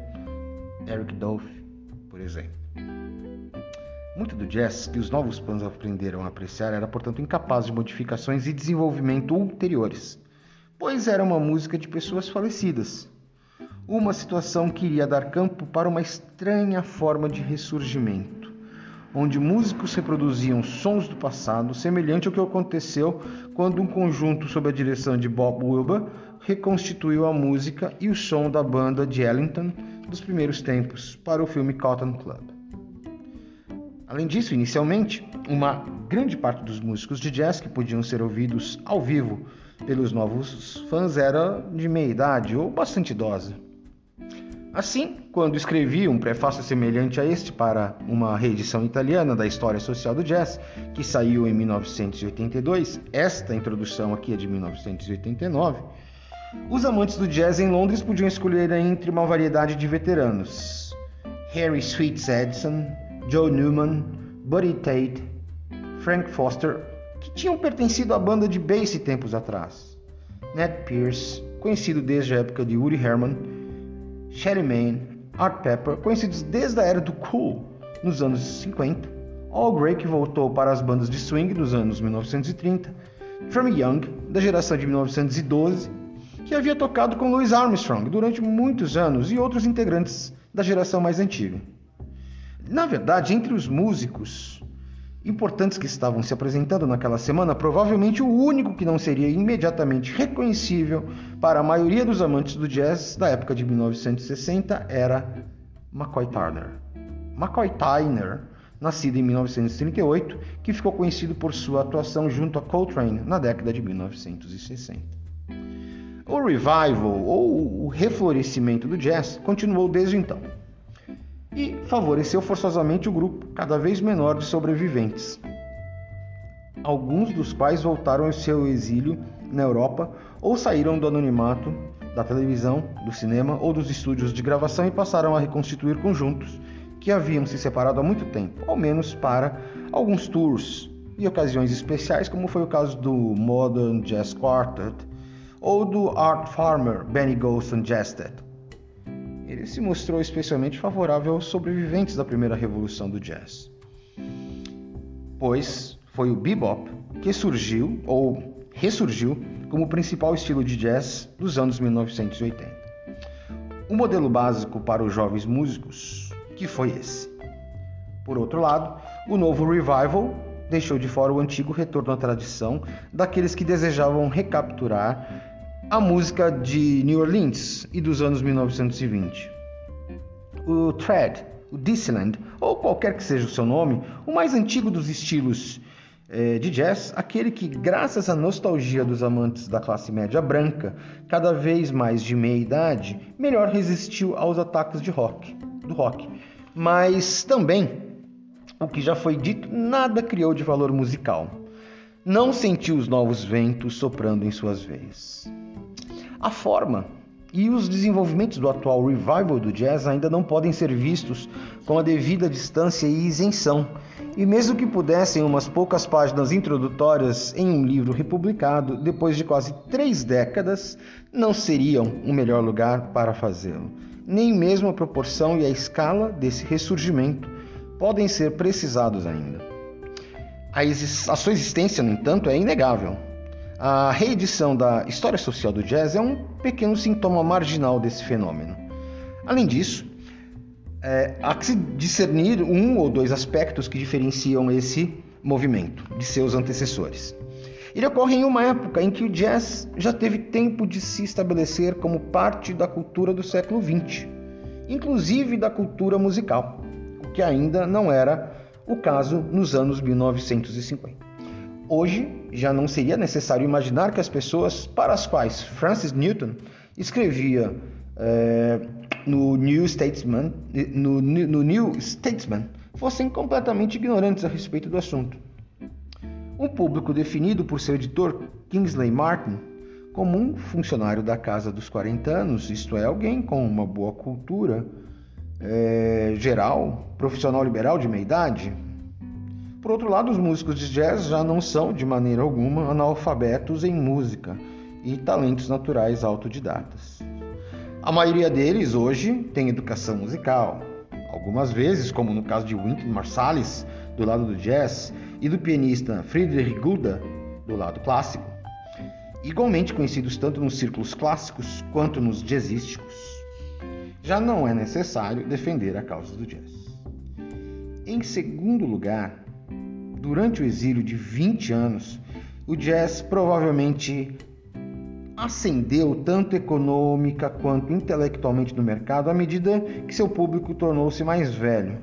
Eric 0.86 1.14
Dolphy, 1.14 1.64
por 2.10 2.20
exemplo. 2.20 2.61
Muito 4.14 4.36
do 4.36 4.46
jazz 4.46 4.86
que 4.86 4.98
os 4.98 5.08
novos 5.08 5.38
fãs 5.38 5.62
aprenderam 5.62 6.22
a 6.22 6.26
apreciar 6.26 6.74
era, 6.74 6.86
portanto, 6.86 7.22
incapaz 7.22 7.64
de 7.64 7.72
modificações 7.72 8.46
e 8.46 8.52
desenvolvimento 8.52 9.34
ulteriores, 9.34 10.20
pois 10.78 11.08
era 11.08 11.24
uma 11.24 11.40
música 11.40 11.78
de 11.78 11.88
pessoas 11.88 12.28
falecidas. 12.28 13.08
Uma 13.88 14.12
situação 14.12 14.68
que 14.68 14.84
iria 14.84 15.06
dar 15.06 15.30
campo 15.30 15.64
para 15.64 15.88
uma 15.88 16.02
estranha 16.02 16.82
forma 16.82 17.26
de 17.26 17.40
ressurgimento, 17.40 18.52
onde 19.14 19.38
músicos 19.38 19.94
reproduziam 19.94 20.62
sons 20.62 21.08
do 21.08 21.16
passado, 21.16 21.72
semelhante 21.72 22.28
ao 22.28 22.34
que 22.34 22.40
aconteceu 22.40 23.18
quando 23.54 23.80
um 23.80 23.86
conjunto 23.86 24.46
sob 24.46 24.68
a 24.68 24.72
direção 24.72 25.16
de 25.16 25.26
Bob 25.26 25.64
Wilber 25.64 26.02
reconstituiu 26.40 27.24
a 27.24 27.32
música 27.32 27.94
e 27.98 28.10
o 28.10 28.14
som 28.14 28.50
da 28.50 28.62
banda 28.62 29.06
de 29.06 29.22
Ellington 29.22 29.72
dos 30.06 30.20
primeiros 30.20 30.60
tempos 30.60 31.16
para 31.16 31.42
o 31.42 31.46
filme 31.46 31.72
Cotton 31.72 32.12
Club. 32.12 32.51
Além 34.12 34.26
disso, 34.26 34.52
inicialmente, 34.52 35.26
uma 35.48 35.86
grande 36.06 36.36
parte 36.36 36.62
dos 36.64 36.78
músicos 36.78 37.18
de 37.18 37.30
jazz 37.30 37.62
que 37.62 37.68
podiam 37.70 38.02
ser 38.02 38.20
ouvidos 38.20 38.78
ao 38.84 39.00
vivo 39.00 39.46
pelos 39.86 40.12
novos 40.12 40.84
fãs 40.90 41.16
era 41.16 41.64
de 41.74 41.88
meia 41.88 42.08
idade 42.08 42.54
ou 42.54 42.70
bastante 42.70 43.12
idosa. 43.12 43.54
Assim, 44.74 45.16
quando 45.32 45.56
escrevi 45.56 46.08
um 46.08 46.18
prefácio 46.18 46.62
semelhante 46.62 47.22
a 47.22 47.24
este 47.24 47.50
para 47.50 47.96
uma 48.06 48.36
reedição 48.36 48.84
italiana 48.84 49.34
da 49.34 49.46
História 49.46 49.80
Social 49.80 50.14
do 50.14 50.22
Jazz, 50.22 50.60
que 50.92 51.02
saiu 51.02 51.48
em 51.48 51.54
1982, 51.54 53.00
esta 53.14 53.54
introdução 53.54 54.12
aqui 54.12 54.34
é 54.34 54.36
de 54.36 54.46
1989, 54.46 55.84
os 56.68 56.84
amantes 56.84 57.16
do 57.16 57.26
jazz 57.26 57.58
em 57.58 57.70
Londres 57.70 58.02
podiam 58.02 58.28
escolher 58.28 58.72
entre 58.72 59.10
uma 59.10 59.24
variedade 59.24 59.74
de 59.74 59.86
veteranos. 59.86 60.94
Harry 61.52 61.80
Sweets 61.80 62.28
Edison, 62.28 62.86
Joe 63.28 63.50
Newman, 63.50 64.04
Buddy 64.44 64.74
Tate, 64.74 65.22
Frank 66.00 66.28
Foster, 66.30 66.80
que 67.20 67.30
tinham 67.32 67.56
pertencido 67.56 68.14
à 68.14 68.18
banda 68.18 68.48
de 68.48 68.58
bass 68.58 68.98
tempos 68.98 69.34
atrás. 69.34 69.96
Ned 70.54 70.84
Pierce, 70.84 71.42
conhecido 71.60 72.02
desde 72.02 72.34
a 72.34 72.38
época 72.38 72.64
de 72.64 72.76
Woody 72.76 72.96
Herman, 72.96 73.36
Sherry 74.30 74.62
Mann, 74.62 74.98
Art 75.38 75.62
Pepper, 75.62 75.96
conhecidos 75.98 76.42
desde 76.42 76.80
a 76.80 76.84
era 76.84 77.00
do 77.00 77.12
cool 77.12 77.64
nos 78.02 78.22
anos 78.22 78.40
50, 78.62 79.08
Al 79.52 79.72
Gray, 79.72 79.94
que 79.94 80.06
voltou 80.06 80.50
para 80.50 80.72
as 80.72 80.80
bandas 80.80 81.08
de 81.08 81.18
swing 81.18 81.54
nos 81.54 81.72
anos 81.74 82.00
1930, 82.00 82.92
Fermi 83.50 83.80
Young, 83.80 84.00
da 84.30 84.40
geração 84.40 84.76
de 84.76 84.86
1912, 84.86 85.90
que 86.44 86.54
havia 86.54 86.74
tocado 86.74 87.16
com 87.16 87.30
Louis 87.30 87.52
Armstrong 87.52 88.08
durante 88.10 88.40
muitos 88.40 88.96
anos, 88.96 89.30
e 89.30 89.38
outros 89.38 89.64
integrantes 89.64 90.34
da 90.52 90.62
geração 90.62 91.00
mais 91.00 91.20
antiga. 91.20 91.60
Na 92.68 92.86
verdade, 92.86 93.34
entre 93.34 93.52
os 93.52 93.68
músicos 93.68 94.62
importantes 95.24 95.78
que 95.78 95.86
estavam 95.86 96.22
se 96.22 96.34
apresentando 96.34 96.86
naquela 96.86 97.18
semana, 97.18 97.54
provavelmente 97.54 98.22
o 98.22 98.28
único 98.28 98.74
que 98.74 98.84
não 98.84 98.98
seria 98.98 99.28
imediatamente 99.28 100.12
reconhecível 100.12 101.08
para 101.40 101.60
a 101.60 101.62
maioria 101.62 102.04
dos 102.04 102.20
amantes 102.20 102.56
do 102.56 102.66
jazz 102.66 103.16
da 103.16 103.28
época 103.28 103.54
de 103.54 103.64
1960 103.64 104.86
era 104.88 105.46
McCoy 105.92 106.26
Tyner. 106.26 106.70
McCoy 107.36 107.70
Tyner, 107.70 108.40
nascido 108.80 109.16
em 109.16 109.22
1938, 109.22 110.38
que 110.62 110.72
ficou 110.72 110.92
conhecido 110.92 111.34
por 111.34 111.54
sua 111.54 111.82
atuação 111.82 112.28
junto 112.28 112.58
a 112.58 112.62
Coltrane 112.62 113.20
na 113.24 113.38
década 113.38 113.72
de 113.72 113.80
1960. 113.80 115.00
O 116.26 116.44
revival 116.44 117.20
ou 117.22 117.84
o 117.84 117.88
reflorescimento 117.88 118.88
do 118.88 118.96
jazz 118.96 119.40
continuou 119.44 119.88
desde 119.88 120.16
então 120.16 120.40
e 121.54 121.76
favoreceu 121.86 122.40
forçosamente 122.40 123.08
o 123.08 123.12
grupo 123.12 123.46
cada 123.48 123.78
vez 123.78 124.00
menor 124.00 124.38
de 124.38 124.44
sobreviventes, 124.44 125.40
alguns 126.82 127.32
dos 127.32 127.52
quais 127.52 127.82
voltaram 127.82 128.26
ao 128.26 128.32
seu 128.32 128.66
exílio 128.66 129.18
na 129.52 129.62
Europa 129.62 130.10
ou 130.40 130.56
saíram 130.56 130.98
do 130.98 131.06
anonimato 131.06 131.72
da 132.14 132.24
televisão, 132.24 132.84
do 133.04 133.12
cinema 133.12 133.58
ou 133.60 133.72
dos 133.72 133.90
estúdios 133.90 134.32
de 134.32 134.42
gravação 134.42 134.86
e 134.86 134.90
passaram 134.90 135.36
a 135.36 135.40
reconstituir 135.40 135.96
conjuntos 135.96 136.60
que 137.00 137.10
haviam 137.10 137.44
se 137.46 137.58
separado 137.58 138.00
há 138.00 138.02
muito 138.02 138.24
tempo, 138.26 138.62
ao 138.66 138.76
menos 138.76 139.14
para 139.14 139.58
alguns 139.90 140.28
tours 140.28 140.90
e 141.18 141.26
ocasiões 141.26 141.72
especiais, 141.72 142.28
como 142.28 142.48
foi 142.48 142.62
o 142.62 142.66
caso 142.66 142.96
do 142.98 143.12
Modern 143.12 144.00
Jazz 144.00 144.34
Quartet 144.34 144.94
ou 145.60 145.84
do 145.84 146.10
Art 146.18 146.48
Farmer 146.48 147.04
Benny 147.04 147.34
Golson 147.34 147.82
Jazztet 147.82 148.32
ele 149.52 149.66
se 149.66 149.80
mostrou 149.80 150.20
especialmente 150.20 150.78
favorável 150.78 151.34
aos 151.34 151.44
sobreviventes 151.44 152.16
da 152.16 152.24
primeira 152.24 152.54
revolução 152.54 153.08
do 153.08 153.20
jazz, 153.20 153.70
pois 155.38 155.98
foi 156.14 156.30
o 156.30 156.36
bebop 156.36 156.90
que 157.20 157.32
surgiu 157.32 158.00
ou 158.06 158.66
ressurgiu 158.72 159.38
como 159.68 159.88
principal 159.88 160.34
estilo 160.34 160.64
de 160.64 160.76
jazz 160.76 161.28
dos 161.38 161.58
anos 161.58 161.78
1980. 161.78 162.82
O 163.90 163.94
modelo 163.94 164.28
básico 164.28 164.80
para 164.80 165.04
os 165.04 165.12
jovens 165.12 165.44
músicos 165.44 166.30
que 166.56 166.66
foi 166.66 166.90
esse. 166.90 167.30
Por 168.24 168.38
outro 168.38 168.60
lado, 168.60 169.00
o 169.28 169.36
novo 169.36 169.68
revival 169.68 170.34
deixou 170.70 170.98
de 170.98 171.08
fora 171.08 171.32
o 171.32 171.40
antigo 171.40 171.72
retorno 171.72 172.12
à 172.12 172.16
tradição 172.16 172.82
daqueles 173.12 173.54
que 173.54 173.64
desejavam 173.64 174.28
recapturar 174.28 175.51
a 175.90 176.00
música 176.00 176.50
de 176.50 177.02
New 177.04 177.20
Orleans 177.20 177.86
e 177.92 178.00
dos 178.00 178.22
anos 178.22 178.40
1920. 178.40 179.50
O 180.66 180.92
Thread, 180.92 181.44
o 181.70 181.76
Dixieland, 181.76 182.38
ou 182.60 182.76
qualquer 182.76 183.16
que 183.16 183.22
seja 183.22 183.46
o 183.46 183.50
seu 183.50 183.66
nome, 183.66 184.02
o 184.26 184.32
mais 184.32 184.54
antigo 184.54 184.90
dos 184.90 185.08
estilos 185.08 185.80
eh, 186.28 186.58
de 186.58 186.70
jazz, 186.70 187.12
aquele 187.16 187.50
que, 187.50 187.68
graças 187.68 188.28
à 188.30 188.34
nostalgia 188.34 189.04
dos 189.04 189.22
amantes 189.22 189.68
da 189.68 189.80
classe 189.80 190.10
média 190.10 190.40
branca, 190.40 190.96
cada 191.28 191.52
vez 191.52 191.90
mais 191.90 192.22
de 192.22 192.34
meia 192.34 192.56
idade, 192.56 193.34
melhor 193.38 193.68
resistiu 193.68 194.36
aos 194.36 194.58
ataques 194.58 195.00
de 195.00 195.10
rock, 195.10 195.54
do 195.86 195.94
rock. 195.94 196.28
Mas 196.74 197.44
também, 197.44 198.02
o 198.80 198.88
que 198.88 199.00
já 199.00 199.14
foi 199.14 199.36
dito, 199.36 199.68
nada 199.70 200.22
criou 200.22 200.54
de 200.54 200.62
valor 200.62 200.90
musical. 200.90 201.61
Não 202.24 202.52
sentiu 202.52 202.94
os 202.94 203.08
novos 203.08 203.42
ventos 203.42 203.96
soprando 203.96 204.44
em 204.44 204.50
suas 204.52 204.80
veias. 204.80 205.50
A 206.38 206.50
forma 206.50 207.04
e 207.52 207.68
os 207.68 207.88
desenvolvimentos 207.88 208.58
do 208.58 208.68
atual 208.68 209.04
revival 209.04 209.58
do 209.58 209.72
jazz 209.72 210.06
ainda 210.06 210.30
não 210.30 210.40
podem 210.40 210.70
ser 210.70 210.94
vistos 210.94 211.48
com 211.84 211.98
a 211.98 212.02
devida 212.02 212.48
distância 212.48 213.08
e 213.08 213.26
isenção, 213.26 213.88
e 214.36 214.46
mesmo 214.46 214.76
que 214.76 214.86
pudessem 214.86 215.42
umas 215.42 215.66
poucas 215.68 216.06
páginas 216.06 216.52
introdutórias 216.52 217.52
em 217.56 217.68
um 217.68 217.84
livro 217.84 218.12
republicado, 218.12 218.96
depois 218.96 219.36
de 219.36 219.42
quase 219.42 219.74
três 219.90 220.22
décadas, 220.22 220.96
não 221.32 221.52
seriam 221.52 222.04
o 222.24 222.32
melhor 222.32 222.62
lugar 222.62 223.08
para 223.08 223.34
fazê-lo. 223.34 223.90
Nem 224.24 224.56
mesmo 224.56 224.88
a 224.88 224.92
proporção 224.92 225.58
e 225.58 225.66
a 225.66 225.68
escala 225.68 226.30
desse 226.30 226.64
ressurgimento 226.64 227.50
podem 227.98 228.28
ser 228.28 228.52
precisados 228.52 229.26
ainda. 229.26 229.71
A, 230.72 231.36
sua 231.36 231.52
existência, 231.52 232.02
no 232.02 232.12
entanto, 232.12 232.48
é 232.48 232.56
inegável. 232.56 233.14
A 233.78 234.10
reedição 234.10 234.74
da 234.74 235.04
história 235.06 235.36
social 235.36 235.70
do 235.70 235.82
jazz 235.82 236.16
é 236.16 236.20
um 236.20 236.44
pequeno 236.62 236.96
sintoma 236.96 237.42
marginal 237.42 238.00
desse 238.00 238.24
fenômeno. 238.24 238.74
Além 239.44 239.66
disso, 239.66 240.06
é, 241.02 241.34
há 241.42 241.54
que 241.54 241.66
se 241.66 241.74
discernir 241.74 242.62
um 242.62 242.96
ou 242.96 243.10
dois 243.10 243.32
aspectos 243.32 243.86
que 243.86 243.98
diferenciam 243.98 244.70
esse 244.70 245.12
movimento 245.42 246.04
de 246.16 246.24
seus 246.24 246.54
antecessores. 246.54 247.36
Ele 247.94 248.06
ocorre 248.06 248.36
em 248.36 248.44
uma 248.44 248.64
época 248.64 249.02
em 249.02 249.10
que 249.10 249.24
o 249.24 249.28
jazz 249.28 249.86
já 249.98 250.12
teve 250.12 250.38
tempo 250.38 250.86
de 250.86 251.02
se 251.02 251.22
estabelecer 251.22 251.96
como 251.96 252.18
parte 252.18 252.72
da 252.72 252.88
cultura 252.88 253.34
do 253.34 253.42
século 253.42 253.82
XX, 253.82 254.26
inclusive 254.88 255.58
da 255.58 255.68
cultura 255.68 256.18
musical, 256.18 256.80
o 257.22 257.28
que 257.32 257.42
ainda 257.42 257.86
não 257.86 258.10
era 258.10 258.61
o 258.92 258.96
caso 258.96 259.38
nos 259.40 259.74
anos 259.74 260.00
1950. 260.00 261.16
Hoje 261.88 262.28
já 262.52 262.72
não 262.72 262.86
seria 262.86 263.16
necessário 263.16 263.64
imaginar 263.64 264.12
que 264.12 264.20
as 264.20 264.28
pessoas 264.28 264.86
para 264.86 265.12
as 265.12 265.26
quais 265.26 265.62
Francis 265.62 266.12
Newton 266.12 266.52
escrevia 266.96 267.74
é, 268.16 268.80
no, 269.26 269.56
New 269.56 269.84
Statesman, 269.86 270.52
no, 270.94 271.20
no 271.20 271.62
New 271.62 271.92
Statesman 272.00 272.68
fossem 272.94 273.28
completamente 273.28 273.96
ignorantes 273.96 274.44
a 274.44 274.48
respeito 274.48 274.88
do 274.88 274.96
assunto. 274.96 275.36
Um 276.58 276.68
público 276.68 277.12
definido 277.12 277.64
por 277.64 277.80
seu 277.80 277.94
editor 277.94 278.44
Kingsley 278.68 279.10
Martin 279.10 279.58
como 280.12 280.38
um 280.38 280.56
funcionário 280.56 281.22
da 281.22 281.36
casa 281.36 281.72
dos 281.72 281.88
40 281.88 282.30
anos, 282.30 282.70
isto 282.70 282.96
é, 282.96 283.04
alguém 283.04 283.40
com 283.40 283.66
uma 283.66 283.86
boa 283.86 284.12
cultura 284.12 284.84
é, 285.62 286.34
geral, 286.36 287.14
profissional 287.16 287.62
liberal 287.62 287.98
de 287.98 288.08
meia 288.08 288.22
idade. 288.22 288.72
Por 289.80 289.90
outro 289.90 290.08
lado, 290.08 290.30
os 290.30 290.38
músicos 290.38 290.78
de 290.78 290.92
jazz 290.92 291.24
já 291.26 291.42
não 291.42 291.60
são, 291.60 291.92
de 291.92 292.04
maneira 292.04 292.42
alguma, 292.42 292.90
analfabetos 292.90 293.84
em 293.84 293.94
música 293.94 294.56
e 295.04 295.16
talentos 295.16 295.68
naturais 295.68 296.22
autodidatas. 296.22 297.20
A 298.02 298.10
maioria 298.10 298.50
deles 298.50 298.94
hoje 298.94 299.32
tem 299.54 299.68
educação 299.68 300.16
musical. 300.16 300.80
Algumas 301.32 301.72
vezes, 301.72 302.12
como 302.12 302.34
no 302.34 302.42
caso 302.42 302.66
de 302.66 302.74
Wynton 302.74 303.08
Marsalis, 303.08 303.86
do 304.16 304.26
lado 304.26 304.44
do 304.44 304.56
jazz, 304.56 305.12
e 305.40 305.48
do 305.48 305.58
pianista 305.58 306.22
Friedrich 306.22 306.78
Gulda, 306.78 307.20
do 307.66 307.74
lado 307.74 308.00
clássico, 308.00 308.44
igualmente 309.42 309.92
conhecidos 309.92 310.36
tanto 310.36 310.60
nos 310.60 310.78
círculos 310.78 311.14
clássicos 311.14 311.84
quanto 311.92 312.20
nos 312.20 312.42
jazzísticos. 312.42 313.31
Já 314.22 314.40
não 314.40 314.68
é 314.68 314.72
necessário 314.72 315.46
defender 315.46 315.96
a 315.96 316.02
causa 316.02 316.36
do 316.36 316.46
jazz. 316.46 316.70
Em 318.06 318.22
segundo 318.22 318.86
lugar, 318.86 319.44
durante 320.20 320.62
o 320.62 320.64
exílio 320.64 321.02
de 321.02 321.16
20 321.16 321.72
anos, 321.72 322.20
o 322.64 322.76
jazz 322.76 323.20
provavelmente 323.20 324.36
ascendeu 325.36 326.22
tanto 326.24 326.54
econômica 326.54 327.50
quanto 327.50 327.92
intelectualmente 327.92 328.76
no 328.76 328.82
mercado 328.82 329.28
à 329.28 329.34
medida 329.34 329.80
que 330.06 330.14
seu 330.14 330.28
público 330.28 330.72
tornou-se 330.72 331.24
mais 331.24 331.52
velho. 331.52 331.98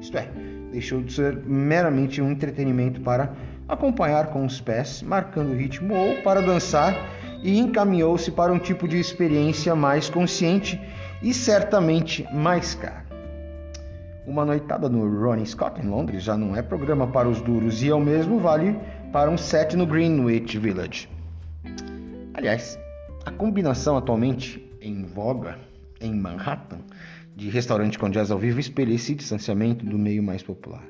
Isto 0.00 0.18
é, 0.18 0.28
deixou 0.70 1.02
de 1.02 1.12
ser 1.12 1.36
meramente 1.44 2.22
um 2.22 2.30
entretenimento 2.30 3.00
para 3.00 3.34
acompanhar 3.68 4.28
com 4.28 4.44
os 4.44 4.60
pés, 4.60 5.02
marcando 5.02 5.50
o 5.50 5.56
ritmo 5.56 5.92
ou 5.92 6.22
para 6.22 6.40
dançar 6.40 6.94
e 7.42 7.58
encaminhou-se 7.58 8.30
para 8.30 8.52
um 8.52 8.58
tipo 8.58 8.86
de 8.86 8.98
experiência 8.98 9.74
mais 9.74 10.08
consciente 10.08 10.80
e 11.24 11.32
certamente 11.32 12.22
mais 12.34 12.74
cara. 12.74 13.02
Uma 14.26 14.44
noitada 14.44 14.90
no 14.90 15.22
Ronnie 15.22 15.46
Scott 15.46 15.80
em 15.80 15.88
Londres 15.88 16.22
já 16.22 16.36
não 16.36 16.54
é 16.54 16.62
programa 16.62 17.06
para 17.06 17.28
os 17.28 17.40
duros 17.40 17.82
e 17.82 17.90
ao 17.90 17.98
mesmo 17.98 18.38
vale 18.38 18.78
para 19.10 19.30
um 19.30 19.38
set 19.38 19.74
no 19.74 19.86
Greenwich 19.86 20.58
Village. 20.58 21.08
Aliás, 22.34 22.78
a 23.24 23.30
combinação 23.30 23.96
atualmente 23.96 24.62
em 24.82 25.04
voga 25.04 25.58
em 25.98 26.14
Manhattan 26.14 26.80
de 27.34 27.48
restaurante 27.48 27.98
com 27.98 28.10
jazz 28.10 28.30
ao 28.30 28.38
vivo 28.38 28.60
espelha 28.60 28.92
esse 28.92 29.14
distanciamento 29.14 29.84
do 29.84 29.98
meio 29.98 30.22
mais 30.22 30.42
popular. 30.42 30.84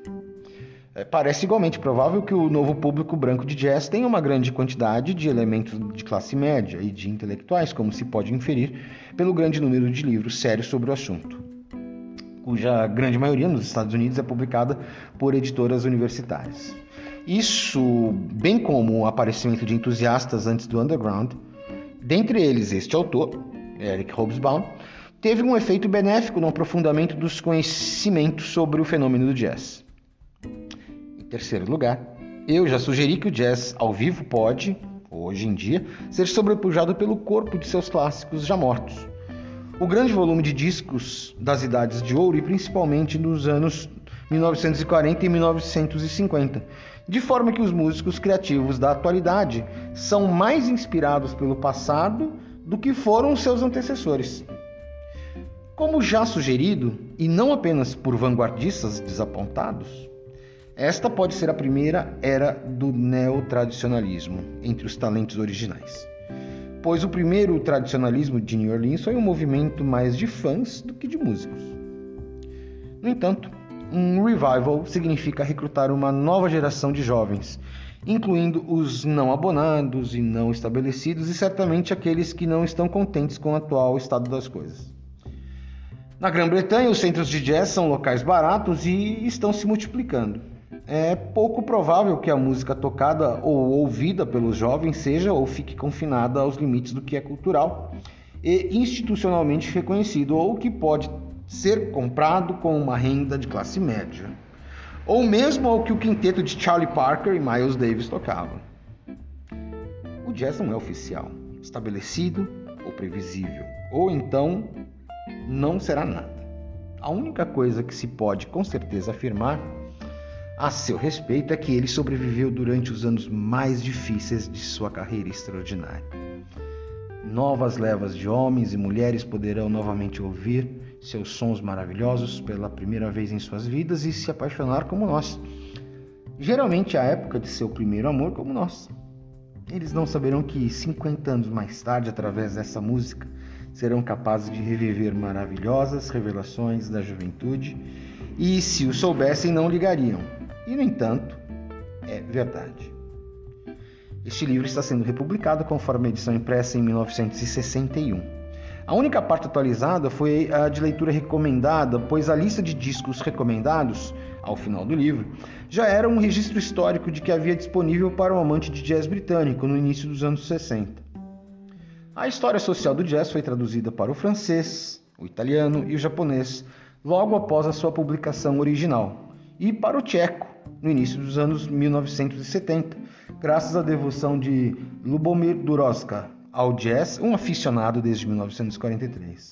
É, 0.97 1.03
parece 1.03 1.43
igualmente 1.43 1.77
provável 1.77 2.21
que 2.21 2.33
o 2.33 2.49
novo 2.49 2.73
público 2.73 3.17
branco 3.17 3.45
de 3.45 3.53
jazz 3.53 3.89
tenha 3.89 4.07
uma 4.07 4.21
grande 4.21 4.49
quantidade 4.49 5.13
de 5.13 5.27
elementos 5.27 5.77
de 5.93 6.05
classe 6.05 6.37
média 6.37 6.79
e 6.81 6.89
de 6.89 7.09
intelectuais, 7.09 7.73
como 7.73 7.91
se 7.91 8.05
pode 8.05 8.33
inferir 8.33 8.79
pelo 9.17 9.33
grande 9.33 9.59
número 9.59 9.91
de 9.91 10.03
livros 10.03 10.39
sérios 10.39 10.67
sobre 10.67 10.89
o 10.89 10.93
assunto, 10.93 11.37
cuja 12.45 12.87
grande 12.87 13.17
maioria 13.17 13.49
nos 13.49 13.65
Estados 13.65 13.93
Unidos 13.93 14.17
é 14.17 14.23
publicada 14.23 14.79
por 15.19 15.35
editoras 15.35 15.83
universitárias. 15.83 16.73
Isso, 17.27 18.13
bem 18.31 18.57
como 18.57 18.99
o 18.99 19.05
aparecimento 19.05 19.65
de 19.65 19.75
entusiastas 19.75 20.47
antes 20.47 20.65
do 20.65 20.79
underground, 20.79 21.33
dentre 22.01 22.41
eles 22.41 22.71
este 22.71 22.95
autor, 22.95 23.31
Eric 23.81 24.13
Hobsbawm, 24.17 24.63
teve 25.19 25.43
um 25.43 25.57
efeito 25.57 25.89
benéfico 25.89 26.39
no 26.39 26.47
aprofundamento 26.47 27.17
dos 27.17 27.41
conhecimentos 27.41 28.45
sobre 28.45 28.79
o 28.79 28.85
fenômeno 28.85 29.25
do 29.25 29.33
jazz. 29.33 29.84
Terceiro 31.35 31.69
lugar, 31.69 31.99
eu 32.47 32.65
já 32.65 32.79
sugeri 32.79 33.17
que 33.17 33.27
o 33.27 33.31
jazz 33.31 33.75
ao 33.77 33.91
vivo 33.91 34.23
pode, 34.23 34.77
hoje 35.11 35.45
em 35.45 35.53
dia, 35.53 35.85
ser 36.09 36.27
sobrepujado 36.27 36.95
pelo 36.95 37.17
corpo 37.17 37.57
de 37.57 37.67
seus 37.67 37.89
clássicos 37.89 38.45
já 38.45 38.55
mortos. 38.55 39.05
O 39.77 39.85
grande 39.85 40.13
volume 40.13 40.41
de 40.41 40.53
discos 40.53 41.35
das 41.37 41.61
idades 41.61 42.01
de 42.01 42.15
ouro 42.15 42.37
e 42.37 42.41
principalmente 42.41 43.19
nos 43.19 43.49
anos 43.49 43.89
1940 44.31 45.25
e 45.25 45.27
1950, 45.27 46.63
de 47.05 47.19
forma 47.19 47.51
que 47.51 47.61
os 47.61 47.73
músicos 47.73 48.17
criativos 48.17 48.79
da 48.79 48.91
atualidade 48.91 49.65
são 49.93 50.27
mais 50.27 50.69
inspirados 50.69 51.33
pelo 51.33 51.57
passado 51.57 52.31
do 52.65 52.77
que 52.77 52.93
foram 52.93 53.35
seus 53.35 53.61
antecessores. 53.61 54.45
Como 55.75 56.01
já 56.01 56.25
sugerido, 56.25 56.97
e 57.19 57.27
não 57.27 57.51
apenas 57.51 57.93
por 57.93 58.15
vanguardistas 58.15 59.01
desapontados, 59.01 60.14
esta 60.77 61.09
pode 61.09 61.33
ser 61.35 61.49
a 61.49 61.53
primeira 61.53 62.17
era 62.21 62.51
do 62.51 62.91
neotradicionalismo 62.91 64.43
entre 64.61 64.85
os 64.85 64.97
talentos 64.97 65.37
originais. 65.37 66.05
Pois 66.83 67.01
o 67.01 67.07
primeiro 67.07 67.57
tradicionalismo 67.61 68.41
de 68.41 68.57
New 68.57 68.73
Orleans 68.73 69.01
foi 69.01 69.15
um 69.15 69.21
movimento 69.21 69.85
mais 69.85 70.17
de 70.17 70.27
fãs 70.27 70.81
do 70.81 70.93
que 70.93 71.07
de 71.07 71.17
músicos. 71.17 71.63
No 73.01 73.07
entanto, 73.07 73.49
um 73.89 74.21
revival 74.21 74.85
significa 74.85 75.45
recrutar 75.45 75.91
uma 75.91 76.11
nova 76.11 76.49
geração 76.49 76.91
de 76.91 77.01
jovens, 77.01 77.57
incluindo 78.05 78.61
os 78.67 79.05
não 79.05 79.31
abonados 79.31 80.13
e 80.13 80.21
não 80.21 80.51
estabelecidos 80.51 81.29
e 81.29 81.33
certamente 81.33 81.93
aqueles 81.93 82.33
que 82.33 82.45
não 82.45 82.65
estão 82.65 82.89
contentes 82.89 83.37
com 83.37 83.53
o 83.53 83.55
atual 83.55 83.95
estado 83.95 84.29
das 84.29 84.49
coisas. 84.49 84.93
Na 86.19 86.29
Grã-Bretanha, 86.29 86.89
os 86.89 86.99
centros 86.99 87.29
de 87.29 87.41
jazz 87.41 87.69
são 87.69 87.87
locais 87.87 88.21
baratos 88.21 88.85
e 88.85 89.25
estão 89.25 89.53
se 89.53 89.65
multiplicando. 89.65 90.54
É 90.87 91.15
pouco 91.15 91.63
provável 91.63 92.17
que 92.17 92.29
a 92.29 92.35
música 92.35 92.75
tocada 92.75 93.39
ou 93.41 93.71
ouvida 93.71 94.25
pelos 94.25 94.55
jovens 94.55 94.97
seja 94.97 95.33
ou 95.33 95.45
fique 95.45 95.75
confinada 95.75 96.39
aos 96.39 96.57
limites 96.57 96.93
do 96.93 97.01
que 97.01 97.15
é 97.15 97.21
cultural 97.21 97.95
e 98.43 98.77
institucionalmente 98.77 99.71
reconhecido, 99.73 100.37
ou 100.37 100.55
que 100.55 100.69
pode 100.69 101.09
ser 101.47 101.91
comprado 101.91 102.55
com 102.55 102.79
uma 102.79 102.95
renda 102.95 103.37
de 103.37 103.47
classe 103.47 103.79
média, 103.79 104.29
ou 105.07 105.23
mesmo 105.23 105.67
ao 105.67 105.83
que 105.83 105.91
o 105.91 105.97
quinteto 105.97 106.43
de 106.43 106.59
Charlie 106.59 106.87
Parker 106.87 107.33
e 107.33 107.39
Miles 107.39 107.75
Davis 107.75 108.07
tocavam. 108.07 108.59
O 110.27 110.31
jazz 110.31 110.59
não 110.59 110.73
é 110.73 110.75
oficial, 110.75 111.31
estabelecido 111.61 112.47
ou 112.85 112.91
previsível, 112.91 113.63
ou 113.91 114.11
então 114.11 114.67
não 115.47 115.79
será 115.79 116.05
nada. 116.05 116.35
A 117.01 117.09
única 117.09 117.45
coisa 117.45 117.81
que 117.81 117.93
se 117.93 118.07
pode 118.07 118.45
com 118.47 118.63
certeza 118.63 119.11
afirmar 119.11 119.59
a 120.57 120.71
seu 120.71 120.95
respeito 120.95 121.53
é 121.53 121.57
que 121.57 121.73
ele 121.73 121.87
sobreviveu 121.87 122.49
durante 122.49 122.91
os 122.91 123.05
anos 123.05 123.27
mais 123.27 123.83
difíceis 123.83 124.47
de 124.47 124.59
sua 124.59 124.89
carreira 124.89 125.27
extraordinária. 125.27 126.05
Novas 127.25 127.77
levas 127.77 128.15
de 128.15 128.29
homens 128.29 128.73
e 128.73 128.77
mulheres 128.77 129.23
poderão 129.23 129.67
novamente 129.67 130.21
ouvir 130.21 130.97
seus 131.01 131.29
sons 131.29 131.59
maravilhosos 131.59 132.39
pela 132.39 132.69
primeira 132.69 133.11
vez 133.11 133.33
em 133.33 133.39
suas 133.39 133.67
vidas 133.67 134.05
e 134.05 134.13
se 134.13 134.31
apaixonar 134.31 134.85
como 134.85 135.05
nós. 135.05 135.39
Geralmente 136.39 136.97
a 136.97 137.03
época 137.03 137.39
de 137.39 137.49
seu 137.49 137.67
primeiro 137.67 138.07
amor 138.07 138.31
como 138.31 138.53
nós. 138.53 138.89
Eles 139.69 139.91
não 139.91 140.05
saberão 140.05 140.41
que 140.41 140.69
50 140.69 141.31
anos 141.31 141.49
mais 141.49 141.81
tarde, 141.81 142.09
através 142.09 142.55
dessa 142.55 142.79
música, 142.79 143.27
serão 143.73 144.01
capazes 144.01 144.49
de 144.49 144.61
reviver 144.61 145.13
maravilhosas 145.13 146.09
revelações 146.09 146.87
da 146.87 147.01
juventude 147.01 147.75
e, 148.37 148.61
se 148.61 148.85
o 148.85 148.93
soubessem, 148.93 149.51
não 149.51 149.67
ligariam. 149.67 150.44
E, 150.67 150.75
no 150.75 150.81
entanto, 150.81 151.37
é 152.07 152.21
verdade. 152.21 152.93
Este 154.25 154.45
livro 154.45 154.65
está 154.65 154.81
sendo 154.81 155.03
republicado 155.03 155.63
conforme 155.63 156.07
a 156.07 156.09
edição 156.09 156.33
impressa 156.33 156.79
em 156.79 156.81
1961. 156.81 158.21
A 158.87 158.93
única 158.95 159.21
parte 159.21 159.45
atualizada 159.45 160.09
foi 160.09 160.51
a 160.51 160.67
de 160.67 160.81
leitura 160.81 161.11
recomendada, 161.11 161.99
pois 161.99 162.29
a 162.29 162.35
lista 162.35 162.61
de 162.61 162.73
discos 162.73 163.21
recomendados, 163.21 164.13
ao 164.41 164.55
final 164.55 164.83
do 164.83 164.95
livro, 164.95 165.25
já 165.69 165.87
era 165.87 166.09
um 166.09 166.17
registro 166.17 166.57
histórico 166.57 167.11
de 167.11 167.21
que 167.21 167.31
havia 167.31 167.55
disponível 167.55 168.11
para 168.11 168.33
um 168.33 168.39
amante 168.39 168.71
de 168.71 168.81
jazz 168.81 169.05
britânico 169.05 169.67
no 169.67 169.77
início 169.77 170.07
dos 170.07 170.23
anos 170.23 170.47
60. 170.47 171.03
A 172.15 172.27
história 172.27 172.59
social 172.59 172.95
do 172.95 173.03
jazz 173.03 173.31
foi 173.31 173.41
traduzida 173.41 173.91
para 173.91 174.11
o 174.11 174.15
francês, 174.15 175.03
o 175.19 175.25
italiano 175.25 175.83
e 175.87 175.95
o 175.95 175.99
japonês 175.99 176.65
logo 177.03 177.35
após 177.35 177.67
a 177.67 177.73
sua 177.73 177.91
publicação 177.91 178.59
original, 178.59 179.35
e 179.59 179.71
para 179.73 179.97
o 179.97 180.01
tcheco 180.01 180.54
no 180.85 180.91
início 180.91 181.19
dos 181.19 181.39
anos 181.39 181.67
1970, 181.67 182.95
graças 183.41 183.75
à 183.75 183.81
devoção 183.81 184.37
de 184.37 184.75
Lubomir 185.03 185.55
Duroska 185.55 186.29
ao 186.51 186.73
jazz, 186.73 187.19
um 187.19 187.33
aficionado 187.33 188.03
desde 188.03 188.27
1943. 188.27 189.49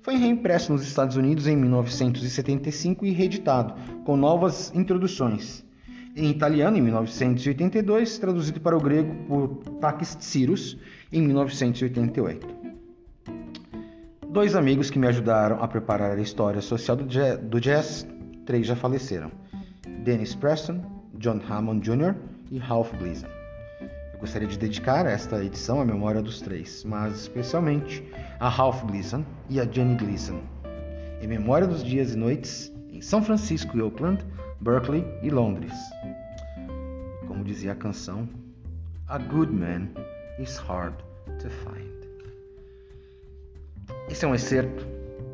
Foi 0.00 0.16
reimpresso 0.16 0.72
nos 0.72 0.82
Estados 0.82 1.16
Unidos 1.16 1.46
em 1.46 1.54
1975 1.54 3.04
e 3.04 3.10
reeditado, 3.10 3.74
com 4.06 4.16
novas 4.16 4.72
introduções. 4.74 5.62
Em 6.16 6.30
italiano, 6.30 6.78
em 6.78 6.80
1982, 6.80 8.16
traduzido 8.16 8.58
para 8.58 8.74
o 8.74 8.80
grego 8.80 9.14
por 9.26 9.48
Takis 9.82 10.14
Tsiros, 10.14 10.78
em 11.12 11.20
1988. 11.20 12.46
Dois 14.30 14.56
amigos 14.56 14.88
que 14.88 14.98
me 14.98 15.08
ajudaram 15.08 15.62
a 15.62 15.68
preparar 15.68 16.16
a 16.16 16.22
história 16.22 16.62
social 16.62 16.96
do 16.96 17.60
jazz, 17.60 18.06
três 18.46 18.66
já 18.66 18.74
faleceram: 18.74 19.30
Dennis 19.86 20.34
Preston, 20.34 20.82
John 21.18 21.40
Hammond 21.48 21.82
Jr. 21.82 22.14
e 22.50 22.58
Ralph 22.58 22.92
Gleason. 22.98 23.26
Eu 24.12 24.18
gostaria 24.18 24.48
de 24.48 24.58
dedicar 24.58 25.06
esta 25.06 25.44
edição 25.44 25.80
à 25.80 25.84
memória 25.84 26.22
dos 26.22 26.40
três, 26.40 26.84
mas 26.84 27.22
especialmente 27.22 28.02
a 28.40 28.48
Ralph 28.48 28.84
Gleason 28.84 29.24
e 29.50 29.60
a 29.60 29.64
Jenny 29.64 29.96
Gleason, 29.96 30.40
em 31.20 31.26
memória 31.26 31.66
dos 31.66 31.84
dias 31.84 32.14
e 32.14 32.16
noites 32.16 32.72
em 32.90 33.00
São 33.00 33.22
Francisco 33.22 33.76
e 33.76 33.82
Oakland, 33.82 34.24
Berkeley 34.60 35.04
e 35.22 35.30
Londres. 35.30 35.74
Como 37.26 37.44
dizia 37.44 37.72
a 37.72 37.76
canção, 37.76 38.28
A 39.08 39.18
good 39.18 39.52
man 39.52 39.88
is 40.38 40.56
hard 40.56 40.94
to 41.40 41.50
find. 41.50 41.94
Esse 44.08 44.24
é 44.24 44.28
um 44.28 44.34
excerto 44.34 44.86